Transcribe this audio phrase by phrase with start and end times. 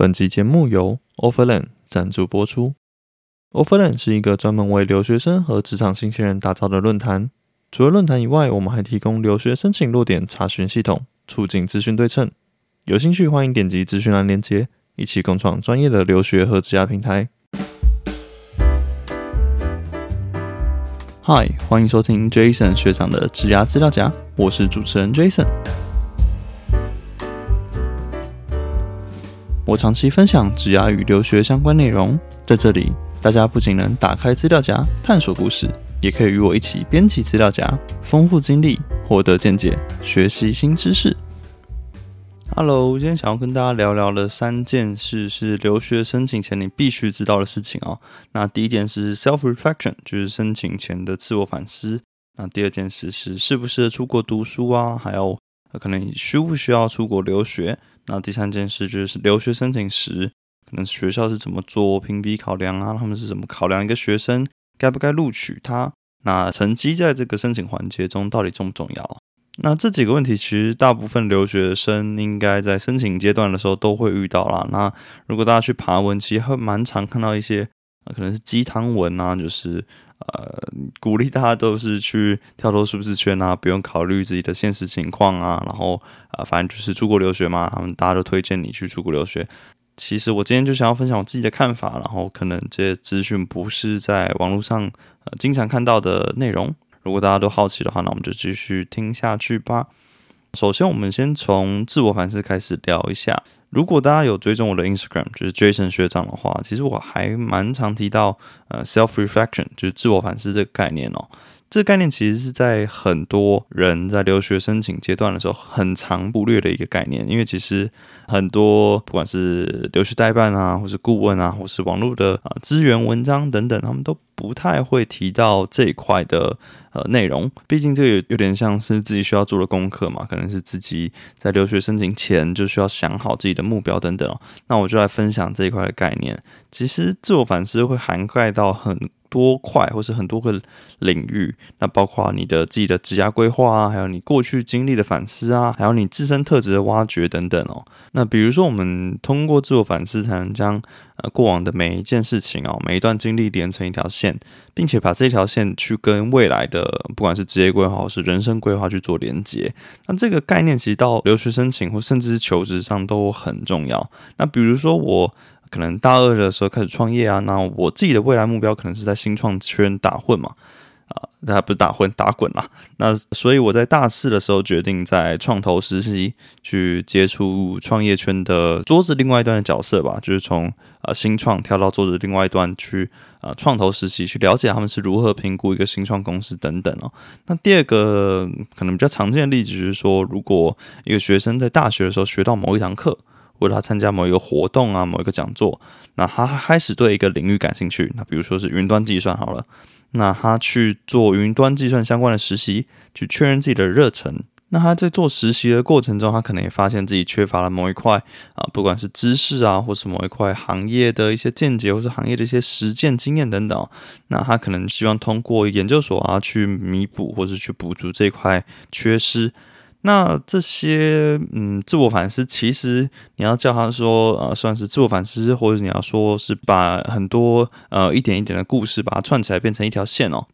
[0.00, 2.72] 本集节目由 Overland 赞助播出。
[3.52, 7.28] Overland 是一个专门为留学生和职场新鲜人打造的论坛。
[7.70, 12.30] 除了论坛以外，我们还提供留学申请落点查询系统，促进资讯对称。
[12.86, 17.28] 有兴趣欢迎点击资讯栏链接，一起共创专业的留学和职涯平台。
[21.24, 25.44] Hi，欢迎收听 Jason 学长的职涯资料夹，我是主持人 Jason。
[29.70, 32.92] 我长期分享职涯与留学相关内容，在这里，
[33.22, 35.70] 大家不仅能打开资料夹探索故事，
[36.02, 41.16] 也可以与我一起编辑资料夹，丰富经历，获得见解，学习新知识。
[42.56, 48.00] Hello，今天想要跟大家聊聊的三件事是留学申请前你必须知道的事情哦。
[48.32, 52.00] 那第一件事 self reflection，就是申请前的自我反思。
[52.36, 54.98] 那第二件事是适不适合出国读书啊？
[55.00, 55.38] 还有
[55.72, 57.78] 那可能需不需要出国留学？
[58.06, 60.32] 那第三件事就是留学申请时，
[60.68, 62.96] 可能学校是怎么做评比考量啊？
[62.98, 64.46] 他们是怎么考量一个学生
[64.78, 65.92] 该不该录取他？
[66.24, 69.18] 那成绩在这个申请环节中到底重不重要？
[69.62, 74.66] 那这几个问题，其实大部分留学生应该在申请阶段的时候都会遇到啦。
[74.70, 74.92] 那
[75.26, 77.68] 如果大家去爬文，其实会蛮常看到一些
[78.06, 79.84] 可能是鸡汤文啊，就是
[80.18, 80.58] 呃
[81.00, 86.00] 鼓励大家都是去跳脱舒适圈啊，不用考虑自己的现实情况啊，然后
[86.32, 89.46] 啊反正就是出国留学嘛，他们大家都推荐你去出国留学。
[89.96, 94.90] 其实我今天就想要分享我自己的看法，然后可能这些资讯不是在网络上
[95.38, 96.74] 经常看到的内容。
[97.02, 99.88] 如果大家都好奇的话，那我们就继续听下去吧。
[100.54, 103.42] 首先，我们先从自我反思开始聊一下。
[103.70, 108.36] 如果大家有追踪我的 Instagram，就是 Jason 学长的话，其实我还蛮常提到
[108.68, 111.28] 呃 self reflection，就是自我反思这个概念哦。
[111.70, 117.88] 这个概念其实是在很多人在留学申请阶段的时候很常忽略的一个概念，因为其实
[118.26, 126.58] 很多不管是留学代办啊，或是顾问啊，或是网络的啊资源文章等等，他们都不太会提到这一块的
[126.90, 127.48] 呃内容。
[127.68, 134.28] 毕竟这个有有点像是自己需要做的功课嘛，可能是自己在留学申请前就需要想好自己的目标等等。
[134.28, 136.36] 哦那我就来分享这一块的概念。
[136.72, 139.08] 其实自我反思会涵盖到很。
[139.30, 140.60] 多块或是很多个
[140.98, 147.84] 领域，那包括你的自己的职业规划啊，还有你过去经历的反思啊，还有你自身特质的挖掘等等哦。
[148.12, 150.82] 那比如说，我们通过自我反思，才能将
[151.16, 154.38] 呃过往的每一件事情哦，每一段经历连成一条线，
[154.74, 159.72] 并且把这条线去跟未来的不管是职业规划或是人生规划去做连接。
[160.06, 164.10] 那这个概念其实到留学申请或甚至是求职上都很重要。
[164.36, 165.34] 那比如说我。
[165.70, 170.52] 可能大二的时候开始创业啊，那我自己的未来目标可能是在新创圈打混嘛，
[171.06, 172.68] 啊，大家不是打混打滚啦。
[172.96, 180.72] 那所以我在大四的时候决定在创投实习，去接触创业圈的桌子另外一端的角色吧，就是从
[181.02, 183.08] 啊新创跳到桌子另外一端去
[183.40, 187.12] 啊创投实习，去了解他们是如何评估一个新创公司等等哦。
[187.46, 193.16] 那第二个可能比较常见的例子就是说，如果一个学生在大学的时候学到某一堂课。
[193.60, 195.78] 或者他参加某一个活动啊，某一个讲座，
[196.14, 199.66] 那他开始对一个领域感兴趣，那比如说是云端计算好了，
[200.12, 204.42] 那他去做云端计算相关的实习，去确认自己的热忱。
[204.72, 208.14] 那他在做实习的过程中，他可能也发现自己缺乏了某一块
[208.54, 213.88] 啊，不管是知识啊，或是某一块行业的一些见解，或是行业的一些实践经验等等。
[214.28, 219.52] 那他可能希望通过研究所啊，去弥补或是去补足这块缺失。
[220.02, 230.46] 那这些嗯，自我反思，其实你要叫他说，呃，算是自我反思，或者你要说是把很多呃一点一点的故事把它串起来变成一条线哦。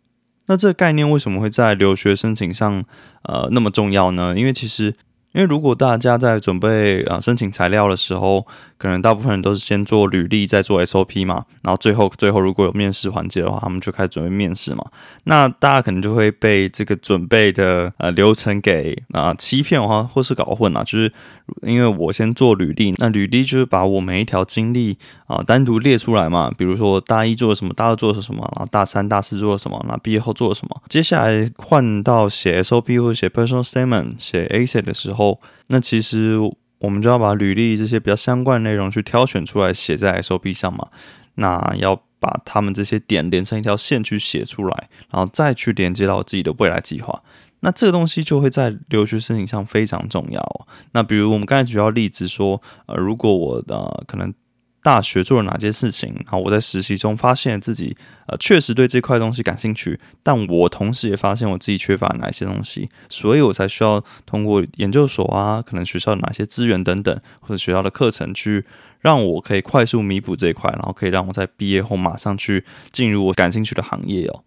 [0.46, 2.84] 那这个概念为什么会在留学申请上
[3.22, 4.34] 呃那么重要呢？
[4.36, 4.94] 因为其实。
[5.36, 8.46] 因为如果大家在准备啊申请材料的时候，
[8.78, 14.82] 可能大部分人都是先做履历，再做 SOP 嘛，然后最后最后如果有面试环节的话，他们就开始准备面试嘛。
[15.24, 20.82] 那大家可能就会被这个准备的呃流程给啊欺骗的话，或是搞混了。
[20.84, 21.12] 就是
[21.62, 26.50] 因为我先做履历，那履历就是把我每一条经历啊单独列出来嘛。
[26.56, 30.82] 比如说大一做了什么，大二做了什么，然后大三、大四做了什么，那毕业后做了什么。
[30.88, 35.40] 接下来换到写 SOP 或者写 Personal Statement、写 Essay 的时候。
[35.68, 36.36] 那其实
[36.78, 40.88] 我们就要把履历这些比较相关的内容去挑选出来写在 SOP 上嘛。
[41.36, 47.22] 那要把他们这些点连成一条线去写出来，然后再去连接到自己的未来计划。
[47.60, 50.66] 那这个东西就会在留学申请上非常重要。
[50.92, 54.32] 那比如我们刚才举到例子说，呃，如果我的可能。
[54.82, 57.96] 大学做了哪些事情，然后我在实习中发现自己
[58.28, 68.64] 呃确实对这块东西感兴趣，但我同时也发现我自己缺乏哪些东西，所以我才需要通过研究所啊，可能学校哪些资源等等，或者学校的课程去
[69.00, 74.44] 让我可以快速弥补这一块，然后可以让我在毕业后马上去进入我感兴趣的行业哦。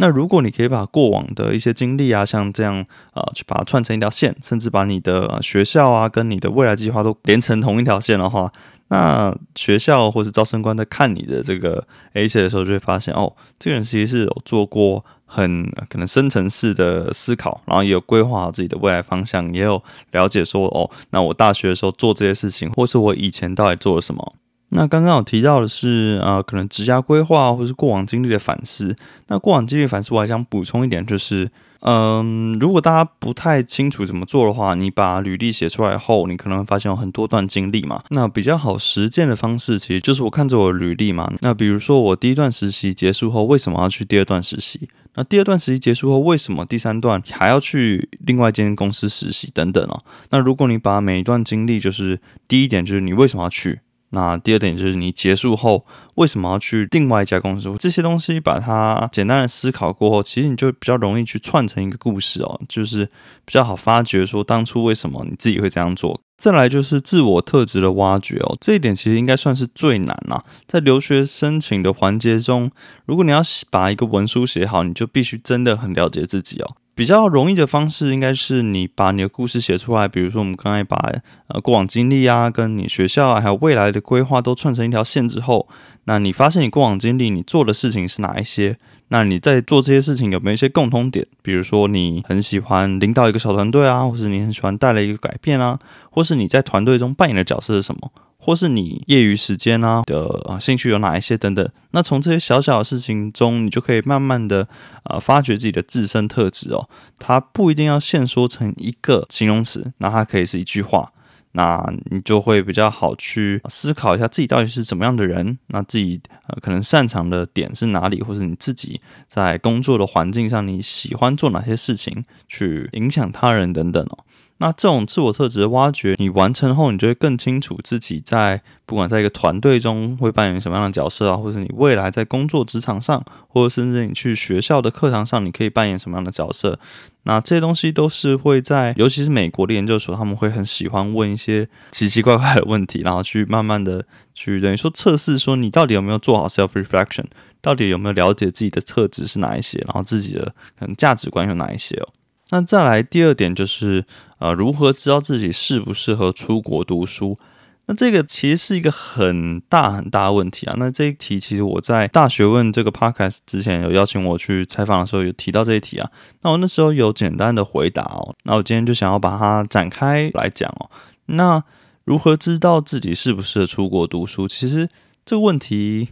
[0.00, 8.52] 那如果你可以把过往的一些经历啊，像这样啊，去把它串成一条线，甚至把你的学校啊跟你的未来计划都连成同一条线的话，
[8.88, 24.34] 那学校或是招生官在看你的这个 A C 的时候，就会发现哦，这个人其实是有做过很可能深层次的思考，然后也有规划好自己的未来方向，也有了解说哦，那我大学的时候做这些事情，或是我以前到底做了什么。
[24.70, 28.94] 那刚刚有提到的是，呃，可能职涯规划或是过往经历的反思。
[29.28, 31.50] 那过往经历反思，我还想补充一点，就是，
[31.80, 38.02] 嗯，如果大家不太清楚怎么做的话，你把履历写出来后，你可能会发现有很多段经历嘛。
[38.10, 41.32] 那比较好实践的方式，其实就是我看着我的履历嘛。
[41.40, 44.90] 那比如说我第一段实习结束后，为什么要去第二段实习？
[45.14, 50.04] 那第二段实习结束后，为什么第三段还要去另外一间公司实习等等哦？
[50.28, 53.80] 那如果你把每一段经历，就是第一点就是你为什么要去？
[54.10, 55.84] 那第二点就是你结束后
[56.14, 57.74] 为什么要去另外一家公司？
[57.78, 63.04] 这些东西把它简单的思考过后，其实你就比较容易去串成一个故事哦，就是
[63.44, 66.20] 比较好发掘说当初为什么你自己会这样做。
[66.38, 70.44] 再来就是自我特质的挖掘哦，这一点其实应该算是最难啦。
[70.68, 72.70] 在留学申请的环节中，
[73.06, 76.76] 如果你要把一个文书写好，你就必须真的很了解自己哦。
[76.94, 80.08] 比较容易的方式，应该是你把你的故事写出来。
[80.08, 81.12] 比如说，我们刚才把
[81.48, 85.68] 呃过往经历啊，跟你学校啊，还有未来的规划都串成一条线之后，
[86.08, 88.78] 那你发现你过往经历，你做的事情是哪一些？
[89.08, 91.26] 那你在做这些事情有没有一些共通点？
[91.42, 95.78] 比如说，你很喜欢领导一个小团队啊，或是你很喜欢带来一个改变啊，
[96.10, 98.10] 或是你在团队中扮演的角色是什么？
[98.38, 104.66] 或是你业余时间啊的啊兴趣有哪一些等等，那从这些小小的事情中，你就可以慢慢的
[105.04, 106.88] 呃发掘自己的自身特质哦。
[107.18, 111.12] 它不一定要限缩成一个形容词，那它可以是一句话，
[111.52, 124.24] 那你就会比较好去思考一下自己到底是怎么样的人，那自己呃可能擅长的点是哪里，或者你自己在工作的环境上你喜欢做哪些事情去影响他人等等哦。
[124.60, 136.78] 那这种自我特质的挖掘，你完成后，你就会更清楚自己在不管在一个团队中会扮演什么样的角色啊，或者你未来在工作职场上，或者甚至你去学校的课堂上，你可以扮演什么样的角色。
[137.22, 144.04] 那这些东西都是会在，尤其是美国的研究所，他们会很喜欢问一些奇奇怪怪的问题，然后去慢慢的
[144.34, 147.26] 去等于说测试，说你到底有没有做好 self reflection，
[147.60, 152.08] 到底有没有了解自己的特质是哪一些，然后自己的可能价值观有哪一些哦。
[152.50, 154.04] 那再来第二点就是，
[154.38, 157.38] 呃，如何知道自己适不适合出国读书？
[157.86, 160.74] 那这个其实是一个很大很大的问题啊。
[160.78, 166.10] 那这一题其实我在大学问这个 podcast 之前有邀请我去采访的时候有提到这一题啊。
[166.42, 168.34] 那我那时候有简单的回答哦。
[168.44, 170.90] 那我今天就想要把它展开来讲哦。
[171.26, 171.62] 那
[172.04, 174.46] 如何知道自己适不适合出国读书？
[174.48, 174.88] 其实
[175.24, 176.08] 这个问题。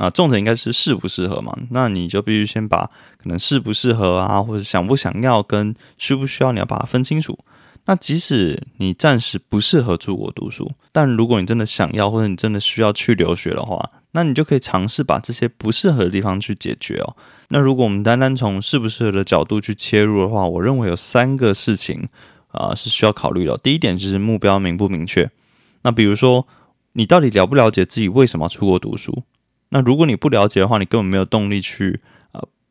[0.00, 1.56] 啊，重点应该是适不适合嘛？
[1.70, 2.90] 那你就必须先把
[3.24, 7.38] 可能适不适合啊，或者想不想要跟需不需要，你要把它分清楚。
[7.86, 17.16] 那即使你暂时不适合出国读书，但如果你真的想要，或者你真的需要去留学的话，那你就可以尝试把这些不适合的地方去解决哦。
[17.48, 22.08] 那如果我们单单从适不适合的角度去切入的话，我认为有三个事情
[22.48, 23.58] 啊是需要考虑的。
[23.58, 25.30] 第一点就是目标明不明确。
[25.82, 26.46] 那比如说，
[26.92, 29.24] 你到底了不了解自己为什么要出国读书？
[29.68, 32.00] 那如果你不了解的话，你根本没有动力去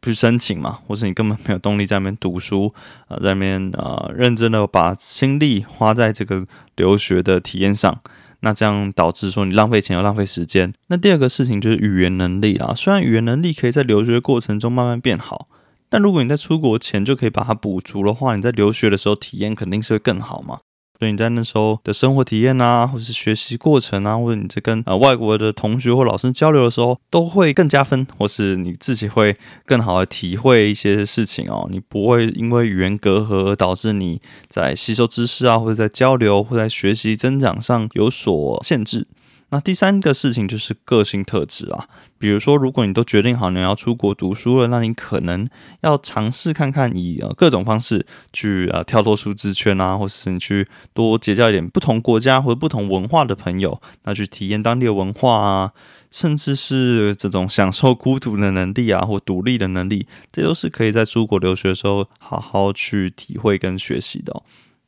[0.04, 2.74] 去申请嘛，或是你根本没有动力在那边读书，
[3.08, 6.46] 呃在那边呃认真的把心力花在这个
[6.76, 8.02] 留学的体验上，
[8.42, 10.74] 那这样导致说你浪费钱又浪费时间。
[10.88, 15.48] 那第二个事情就是语言能力啊，虽然语言能力可以在留学过程中慢慢变好，
[15.90, 20.60] 但如果你在出国前就可以把它补足的话，你在留学的时候体验肯定是会更好嘛。
[21.04, 31.68] 所以你在那时候的生活体验啊，或是学习过程啊，或者你在跟呃外国的同学或老师交流的时候，都会更加分，或是你自己会更好的体会一些事情哦。
[31.70, 39.06] 你不会因为语言隔阂而导致你在吸收知识啊，或者在交流或在学习增长上有所限制。
[39.54, 45.48] 那第三个事情就是个性特质啊，比如说，如果你都决定好你要出国读书了，那你可能
[45.82, 55.72] 要尝试看看以各种方式去呃跳脱出资圈啊，或是你去多结交一点不同国家或者不同文化的朋友，那去体验当地的文化啊，
[56.10, 64.42] 甚至是这种享受孤独的能力啊，或独立的能力，这都是可以在出国留学的时候好好去体会跟学习的。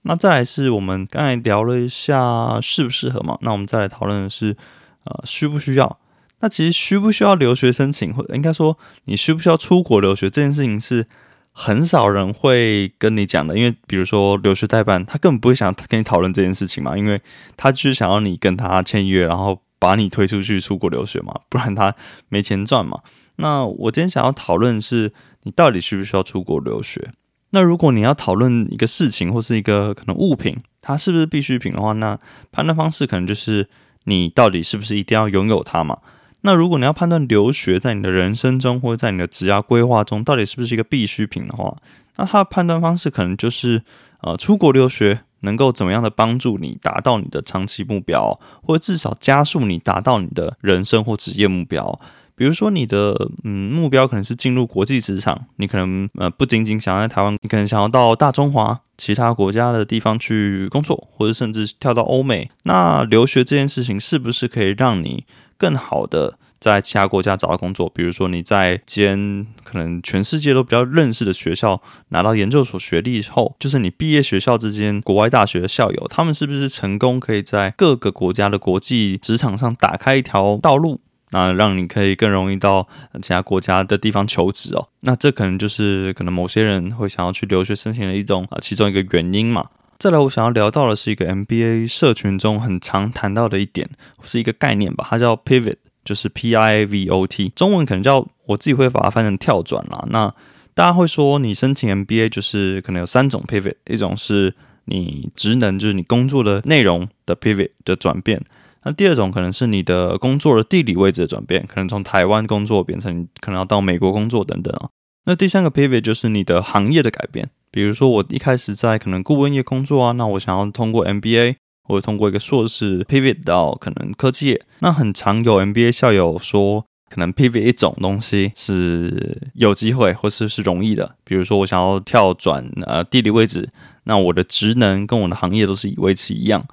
[0.07, 3.37] 那再来是我们刚才聊了一下适不适合嘛？
[3.41, 4.55] 那我们再来讨论的是，
[5.03, 5.99] 呃需不需要？
[6.41, 11.07] 那其实需不需要留学申请，或者应该说你需不需要出国留学这件事情是
[11.51, 17.19] 很少人会跟你讲的，因为比如说留学代办，他根本不会想跟你讨论这件事情嘛，因为
[17.57, 21.95] 他就是想要你跟他签约，然后把你推出去出国留学嘛，不然他
[22.29, 22.99] 没钱赚嘛。
[23.37, 25.11] 那我今天想要讨论是，
[25.43, 27.11] 你到底需不需要出国留学？
[27.51, 32.19] 那如果你要讨论一个事情或是一个可能物品，它是不是必需品的话，那
[32.51, 33.69] 判断方式可能就是
[34.05, 35.99] 你到底是不是一定要拥有它嘛？
[36.41, 41.75] 那如果你要判断留学在你的人生中或者在你的职业规划中到底是不是一个必需品的话，
[42.17, 43.81] 那它的判断方式可能就是
[44.21, 51.99] 呃，出国留学能够怎么样的帮助你达到你的长期目标，或者至少加速你达到你的人生或职业目标。
[52.35, 62.49] 比如说，你的嗯目标可能是进入国际职场，你可能呃不仅仅想要在台湾，你可能想要到大中华其他国家的地方去工作，或者甚至跳到欧美。
[62.63, 65.23] 那留学这件事情是不是可以让你
[65.57, 67.89] 更好的在其他国家找到工作？
[67.95, 80.99] 比如说你在兼可能全世界都比较认识的学校拿到研究所学历后，就是你毕业学校之间国外大学的校友，他们是不是成功可以在各个国家的国际职场上打开一条道路？
[81.35, 82.87] 那让你可以更容易到
[83.21, 84.87] 其他国家的地方求职哦。
[85.01, 89.65] 那这可能就是可能某些人会想要去留学申请的一种啊，其中一个原因嘛。
[89.99, 93.89] 再来，我想要聊到的是一个 MBA 社群中很常谈到的一点，
[94.23, 95.75] 是一个概念吧，它叫 Pivot，
[96.05, 100.05] 就是 P I V O T，中文可能叫我自己会把它翻成跳转啦。
[100.09, 100.33] 那
[100.73, 104.53] 大家会说，你申请 MBA 就是可能有三种 Pivot，一种是
[104.85, 108.41] 你职能，就是你工作的内容的 Pivot 的转变。
[108.85, 114.89] 那第二种可能是你的工作的地理位置的转变，可能从台湾工作变成可能要到美国工作等等啊。
[115.25, 124.61] 那第三个 pivot 就是你的行业的改变，比如说我一开始在可能顾问业工作啊，那我想要通过 MBA 或者通过一个硕士 pivot 到可能科技业。
[124.79, 133.67] 那很常有 MBA 校友说，可能 pivot 一种东西是有机会或是是容易的，比如说我想要跳转呃地理位置，
[134.03, 136.63] 那我的职能跟我的行业都是以维持一样。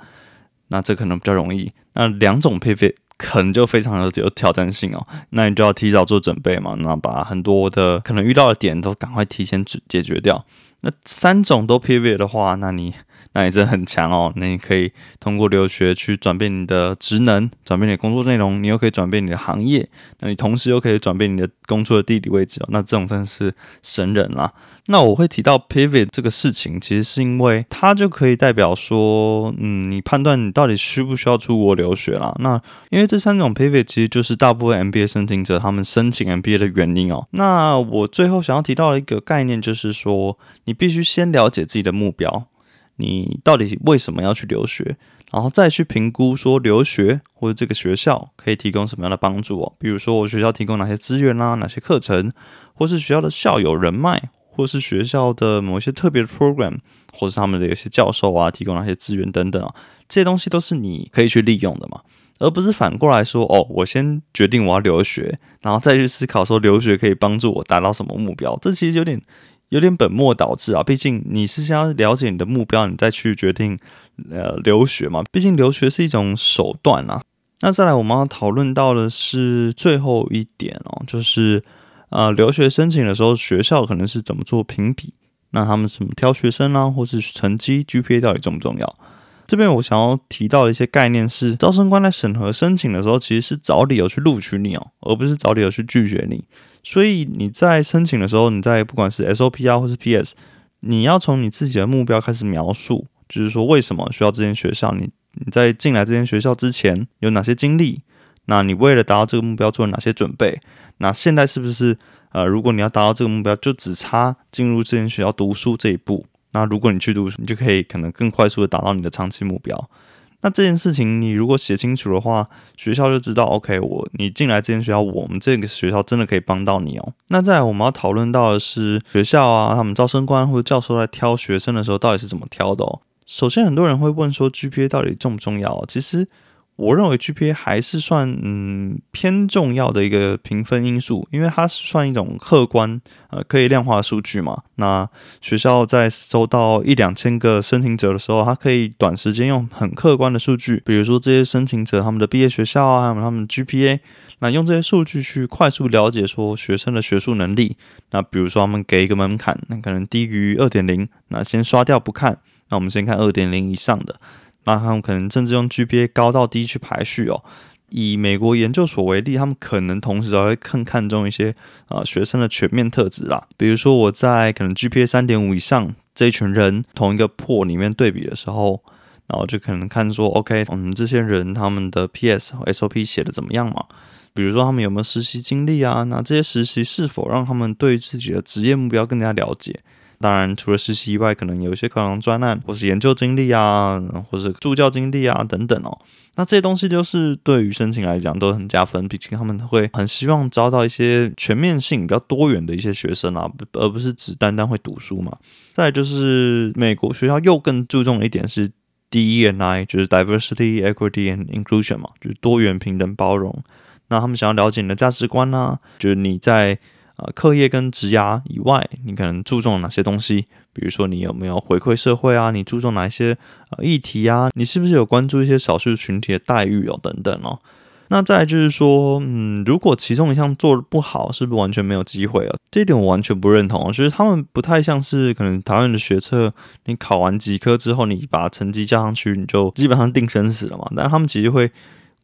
[0.73, 5.07] 那这可能比较容易，那两种配备可能就非常的有挑战性哦。
[5.31, 10.45] 那你就要提早做准备嘛，那把很多的可能遇到的点都赶快提前解解决掉。
[10.81, 12.95] 那三种都配备的话，那你
[13.33, 14.33] 那你真的很强哦。
[14.37, 19.89] 那你可以通过留学去转变你的职能，转变你的工作内容，你又可以转变你的行业，
[20.21, 22.69] 那你同时又可以转变你的工作的地理位置哦。
[22.71, 24.53] 那这种真的是神人啦。
[24.87, 32.35] 那我会提到 pivot 这个事情，其实是因为它就可以代表说，嗯，你判断你到底需不需要出国留学啦。
[32.41, 32.61] 那
[32.91, 37.29] 因为这三种 pivot 其实就是大部分 MBA 申请者他们申请 MBA 的原因哦。
[37.31, 42.49] 那我最后想要提到的一个概念就是说，你必须先了解自己的目标，
[42.97, 44.97] 你到底为什么要去留学，
[45.31, 49.75] 然后再去评估说留学或者这个学校可以提供什么样的帮助哦。
[49.79, 52.33] 比如说我学校提供哪些资源啦，哪些课程，
[52.75, 54.31] 或是学校的校友人脉。
[54.55, 56.77] 或是学校的某一些特别的 program，
[57.15, 59.75] 或是他们的有些教授啊，提供哪些资源等等啊，
[60.07, 62.03] 这些东西都是你可以去利用的嘛，
[62.39, 69.19] 而不是反过来说，哦，我先决定我要留学，然后再去思考说留学可以帮助我达到什么目标，这其实有点
[69.73, 70.83] 有点本末倒置啊。
[70.83, 73.77] 毕竟你是先要了解你的目标，你再去决定
[74.31, 75.25] 呃留学嘛。
[75.33, 77.21] 毕竟留学是一种手段啊。
[77.63, 81.65] 那再来我们要讨论到的是最后一点哦，就是。
[82.13, 85.15] 啊，留学申请的时候，学校可能是怎么做评比？
[85.53, 88.95] 那他们怎么挑学生啊，或是成绩 GPA 到底重不重要？
[89.47, 96.45] 这边我想要提到的一些概念是，招生官在审核申请的时候，其实是找理由去录取你哦，而不是找理由去拒绝你。
[96.83, 100.35] 所以你在申请的时候，你在不管是 SOP 啊，或是 PS，
[100.81, 104.93] 你要从你自己的目标开始描述，就是说为什么需要这间学校？
[104.93, 108.03] 你你在进来这间学校之前有哪些经历？
[108.47, 110.61] 那你为了达到这个目标做了哪些准备？
[110.99, 111.97] 那现在是不是
[112.33, 116.27] 呃，如果你要达到这个目标，就只差进入这间学校读书这一步？
[116.51, 119.89] 那如果你去读，你就可以可能更快速的达到你的长期目标。
[120.43, 122.47] 那这件事情你如果写清楚的话，
[122.77, 127.15] 学校就知道，OK，我你进来这间学校，我们这个学校真的可以帮到你哦。
[127.29, 133.01] 那再来我们要讨论到的是学校啊，他们招生官或者教授在挑学生的时候到底是怎么挑的哦。
[133.25, 135.85] 首先，很多人会问说，GPA 到底重不重要？
[135.89, 136.29] 其实。
[136.83, 144.63] 我认为 GPA 还是算嗯偏重要的一个评分因素，因为它是算一种客观呃可以量化的数据嘛。
[144.75, 145.09] 那
[145.41, 154.01] 学校在收到一两千个申请者的时候，它可以短时间用很客观的数据，比如说这些申请者他们的毕业学校啊，还有他们 GPA，
[154.41, 157.77] 那用这些数据去快速了解说学生的学术能力。
[158.11, 162.39] 那比如说他们给一个门槛，那可能低于二点零，那先刷掉不看，
[162.71, 164.17] 那我们先看二点零以上的。
[164.65, 167.43] 那他们可能甚至用 GPA 高到低去排序哦。
[167.89, 171.55] 以美国研究所为例，他们可能同时还会更看重一些
[171.89, 173.47] 啊学生的全面特质啦。
[173.59, 178.83] 比如说我在可能 GPA 三点五以上这一群人同一个破里面对比的时候，
[179.27, 183.85] 然后就可能看说，OK，嗯，这些人他们的 PS 和 SOP 写的怎么样嘛？
[184.33, 186.05] 比如说他们有没有实习经历啊？
[186.05, 189.81] 那这些实习是否让他们对自己的职业目标更加了解？
[190.23, 194.01] 当然，除了实习以外，可能有一些可能专案或是研究经历啊，
[194.31, 195.99] 或是助教经历啊等等哦。
[196.37, 205.37] 那这些东西就是对于申请来讲都很加分，毕竟他们会很希望招到一些全面性比较多元的一些学生啊，而不是只单单会读书嘛。
[205.75, 208.71] 再就是美国学校又更注重一点是
[209.11, 213.63] DEI，就是 Diversity, Equity and Inclusion 嘛，就是多元、平等、包容。
[214.09, 216.79] 那他们想要了解你的价值观呢，就是你在。
[217.17, 220.47] 啊，课业跟职涯以外，你可能注重哪些东西？
[220.73, 222.51] 比如说，你有没有回馈社会啊？
[222.51, 223.37] 你注重哪一些
[223.71, 224.49] 呃议题啊？
[224.55, 226.99] 你是不是有关注一些少数群体的待遇哦？
[227.03, 227.59] 等等哦。
[228.09, 232.57] 那再就是说，嗯，如果其中一项做的不好，是不是完全没有机会啊？
[232.71, 233.87] 这一点我完全不认同。
[233.87, 233.93] 啊。
[233.93, 236.53] 就是他们不太像是可能台湾的学测，
[236.87, 240.91] 你考完几科之后，你把成绩加上去，你就基本上定生死了嘛。
[240.97, 241.71] 但是他们其实会。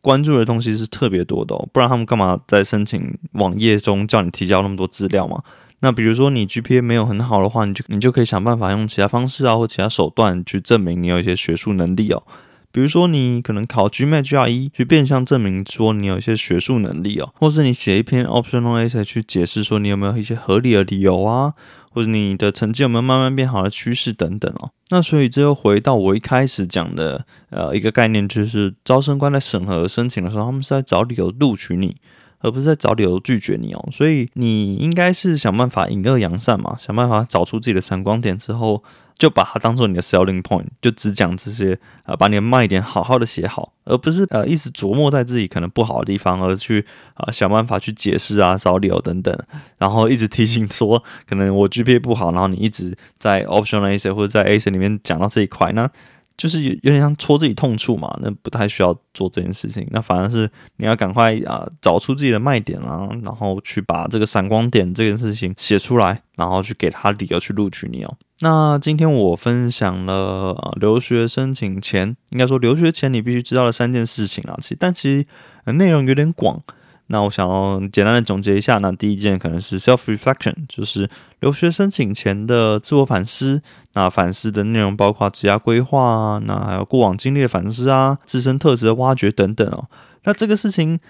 [0.01, 5.43] 关注的东西是特别多的，不然他们干嘛在申请网页中叫你提交那么多资料嘛？
[5.81, 12.23] 那比如说你 GPA 没有很好的话，你就你就可以想办法用其他方式啊，或其他手段去证明你有一些学术能力哦。
[12.71, 21.55] 比如说你可能考 GMAT、GRE 去变相证明说你有一些学术能力哦，或是你写一篇 optional essay 去解释说你有没有一些合理的理由啊。
[21.91, 24.71] 或者你的成绩有没有慢慢变好的趋势等等哦？
[24.91, 31.97] 那所以这又回到我一开始讲的呃一个概念，就是招生官在审核申请的时候，他们是在找理由录取你，
[32.41, 33.89] 而不是在找理由拒绝你哦。
[33.93, 38.83] 所以你应该是想办法引恶扬善嘛，想办法找出自己的闪光点之后。
[39.19, 49.37] 就把它当做你的 selling point，就只讲这些，呃，把你的卖点好好的写好，而不是呃一直琢磨在自己可能不好的地方，而去啊想办法去解释啊、找理由等等，
[49.77, 55.91] 然后一直提醒说可能我 GPA 不好，然后你一直在 optional essay 或者在 A 级里面讲到这一块，那
[56.37, 68.15] 就是有有点像戳自己痛处嘛，那不太需要做这件事情，那反而是你要赶快啊找出自己的卖点啊，然后去把这个闪光点这件事情写出来，然后去给他理由去录取你哦。
[68.41, 74.57] 那今天我分享了留学申请前，应该说留学前你必须知道的三件事情啊。
[74.61, 75.27] 其，但其
[75.65, 76.63] 实内容有点广。
[77.11, 78.79] 那我想要简单的总结一下。
[78.79, 83.61] 那第一件可能是 self reflection，就是留学申请前的自我反思。
[83.95, 89.89] 那反思的内容包括职业规划啊，那还有过往经历的反思啊，自身特质的挖掘等等哦。
[90.25, 91.01] 那这个事情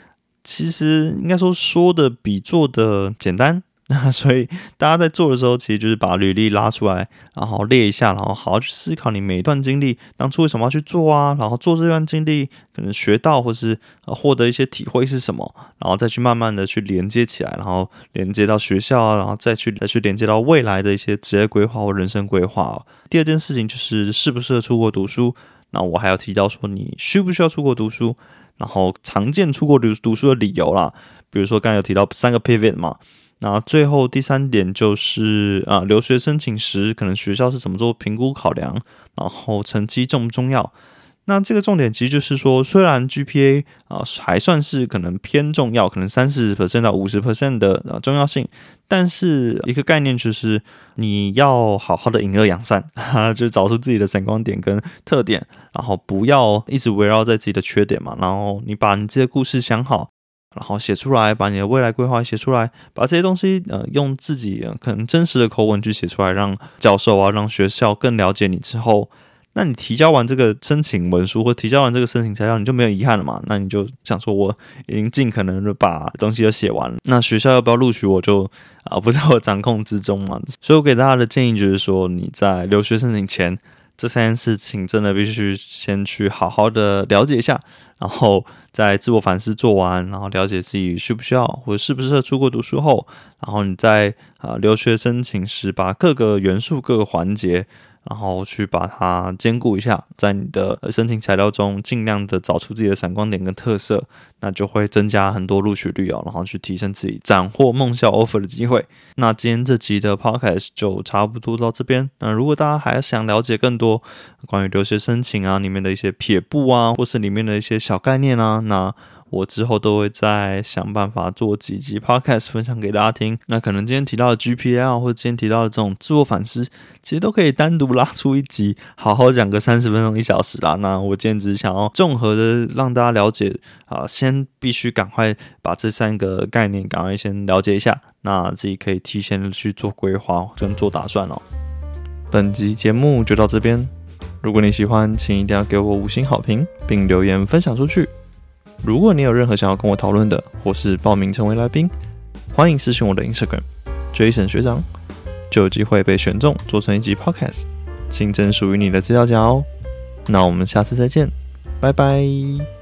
[0.43, 3.62] 其实应该说说的比做的简单。
[3.90, 4.46] 那所以
[4.77, 22.85] 大家在做的时候，其实就是把履历拉出来，然后列一下，然后好好去思考你每一段经历当初为什么要去做啊，然后做这段经历可能学到或是获得一些体会是什么，然后再去慢慢的去连接起来，然后连接到学校啊，然后再去再去连接到未来的一些职业规划或人生规划。
[23.09, 25.35] 第二件事情就是适不适合出国读书，
[25.70, 28.14] 那我还要提到说你需不需要出国读书，
[28.59, 30.92] 然后常见出国读读书的理由啦，
[31.31, 32.96] 比如说刚才有提到三个 pivot 嘛。
[33.40, 38.81] 那最后第三点就是啊，留学申请时可能学校是怎么做评估考量，
[39.14, 40.72] 然后成绩重不重要？
[41.27, 48.48] 那这个重点其实就是说，虽然 GPA 啊还算是可能偏重要，可能三十 percent 到五十 percent 的呃重要性，
[48.88, 50.62] 但是一个概念就是
[50.94, 52.83] 你要好好的引恶扬善，
[53.37, 60.09] 就找出自己的闪光点跟特点，然后不要一直围绕在自己的缺点嘛，然后你把你这些故事想好。
[60.57, 69.11] 然后写出来，把你的未来规划写出来，把这些东西呃用自己可能真实的口吻去写出来，让教授啊，让学校更了解你之后，
[69.53, 73.43] 那你提交完这个申请文书或提交完这个申请材料，你就没有遗憾了嘛？
[73.47, 74.57] 那你就想说，我
[74.87, 78.51] 已经尽可能的把东西都写完了，那学校要不要录取我就
[78.85, 80.41] 啊不在我掌控之中嘛。
[80.61, 83.59] 所以我给大家的建议就是说，你在留学申请前，
[83.97, 87.61] 这三件事情真的必须先去好好的了解一下。
[87.99, 93.07] 然后在自我反思做完，然后了解自己需不需要或者适不适合出国读书后，
[93.45, 97.67] 然后你在啊留学申请时把各个元素各个环节。
[98.09, 104.05] 然后去把它兼顾一下，在你的申请材料中尽量的找出自己的闪光点跟特色，
[104.40, 108.87] 那就会增加很多录取率哦，然后去提升自己斩获梦校 offer 的机会。
[109.16, 112.09] 那今天这集的 podcast 就差不多到这边。
[112.21, 114.03] 那如果大家还想了解更多
[114.47, 118.94] 关于留学申请啊里面的一些撇步啊，或是里面的一些小概念啊，那
[119.31, 123.38] 我之后都会再想办法做几集 podcast 分享给大家听。
[123.47, 126.64] 那可能今天提到的 GPL 或者今天提到的这种自我反思，
[127.03, 130.75] 其实都可以单独拉出一集，好好讲个三十分钟一小时啦。
[130.77, 133.55] 那我今天只是想要综合的让大家了解
[133.87, 141.41] 啊，先必须赶快把这三个概念赶快先了解一下，那自己可以提前去做规划跟做打算哦。
[142.31, 143.88] 本集节目就到这边。
[144.41, 148.09] 如果你喜欢，请一定要给我五星好评，并留言分享出去。
[148.85, 151.88] 如果你有任何想要跟我讨论的，或是报名成为来宾，
[152.55, 153.61] 欢迎私讯我的 Instagram
[154.14, 154.83] Jason 学长，
[155.51, 157.64] 就有机会被选中做成一集 Podcast，
[158.11, 159.62] 新增属于你的资料夹哦。
[160.27, 161.29] 那我们下次再见，
[161.81, 162.78] 拜拜。